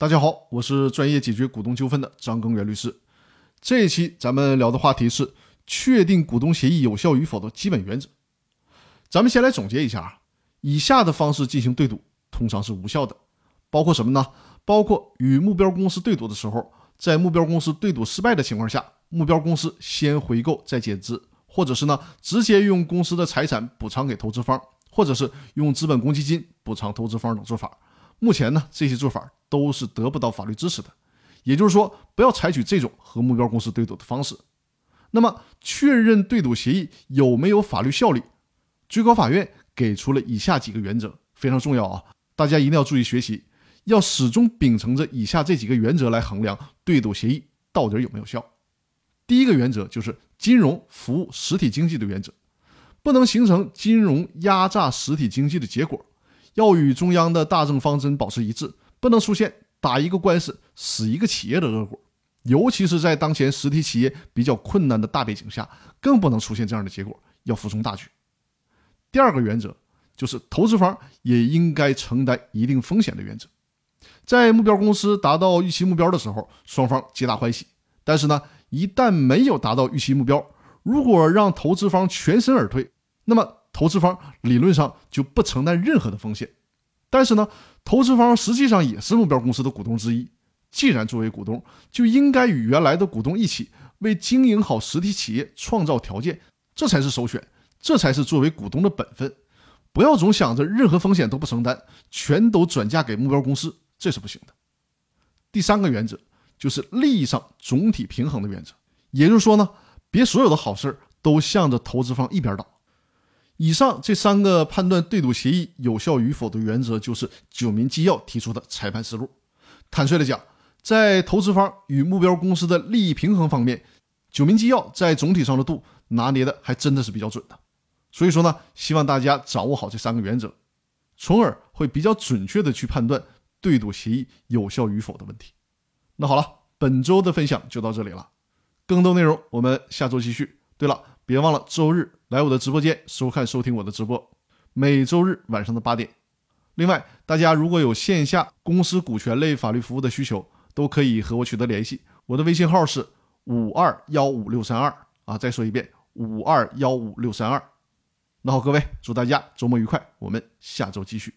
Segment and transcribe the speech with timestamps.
[0.00, 3.02] 大家好，我是专业解决股东纠纷的张根源律师。
[3.60, 5.34] 这一期咱们聊的话题是
[5.66, 8.08] 确定股东协议有效与否的基本原则。
[9.10, 10.20] 咱们先来总结一下啊，
[10.62, 12.00] 以下的方式进行对赌
[12.30, 13.14] 通常是无效的，
[13.68, 14.26] 包括什么呢？
[14.64, 24.58] 包括与目标公司对赌的时候，在目标公司对赌失败的情况下，目标公司先回购再减资，或者是呢直接用公司的财产补偿给投资方。
[24.92, 27.78] 或者是用资本公积金补偿投资方等做法，
[28.20, 30.88] 目前呢这些做法都是得不到法律支持的。
[31.42, 34.36] 也就是说，不要采取这种和目标公司对赌的方式。
[35.10, 38.22] 那么，确认对赌协议有没有法律效力，
[38.88, 42.04] 最高法院给出了以下几个原则，非常重要啊！
[42.36, 43.42] 大家一定要注意学习，
[43.84, 47.42] 要始终秉承着以下这几个原则来衡量对赌协议
[47.72, 48.44] 到底有没有效。
[49.26, 52.32] 第一个原则就是金融服务实体经济的原则。
[53.02, 56.04] 不能形成金融压榨实体经济的结果，
[56.54, 61.98] 要与中央的大政方针保持一致，不能出现打一个官司死一个企业的恶果。
[62.44, 65.68] 尤其是在当前实体企业比较困难的大背景下，
[66.00, 68.08] 更不能出现这样的结果，要服从大局。
[69.12, 69.76] 第二个原则
[70.16, 73.46] 就是投资方也应该承担一定风险的原则。
[74.24, 77.66] 在目标公司达到预期目标的时候，双方皆大欢喜；
[78.04, 80.46] 但是呢，一旦没有达到预期目标，
[80.82, 82.90] 如果让投资方全身而退，
[83.26, 86.46] 那么投资方理论上就不承担任何的风险。
[87.08, 87.48] 但是呢，
[87.82, 90.28] 投资方实际上也是目标公司的股东之一。
[90.70, 96.38] 既然作为股东，就应该与原来的股东一起为经营好实体企业创造条件，
[96.74, 97.42] 这才是首选，
[97.80, 99.34] 这才是作为股东的本分。
[99.94, 104.52] 不要总想着任何风险都不承担，全都转嫁给目标公司，这是不行的。
[105.50, 106.20] 第三个原则
[106.58, 108.74] 就是利益上总体平衡的原则，
[109.12, 109.70] 也就是说呢。
[110.12, 112.79] 别所有的好事都向着投资方一边倒。
[113.62, 119.28] 以上这三个判断对赌协议有效与否的原则，就是九民纪要提出的裁判思路。
[119.90, 120.40] 坦率的讲，
[120.80, 123.84] 在投资方与目标公司的利益平衡方面，
[124.30, 127.58] 九民纪要在总体上的度拿捏的还真的是比较准的。
[128.10, 130.54] 所以说呢，希望大家掌握好这三个原则，
[131.18, 133.22] 从而会比较准确的去判断
[133.60, 135.52] 对赌协议有效与否的问题。
[136.16, 136.46] 那好了，
[136.78, 138.30] 本周的分享就到这里了。
[138.86, 140.60] 更多内容，我们下周继续。
[140.78, 144.30] 对了，别忘了周日来我的直播间收看收听我的直播，
[144.72, 146.10] 每周日晚上的八点。
[146.74, 152.00] 另外，大家如果有线下公司股权类法律服务的需求，都可以和我取得联系。
[152.26, 153.06] 我的微信号是
[153.44, 154.92] 五二幺五六三二
[155.24, 157.62] 啊，再说一遍五二幺五六三二。
[158.42, 161.32] 那好，各位，祝大家周末愉快，我们下周继续。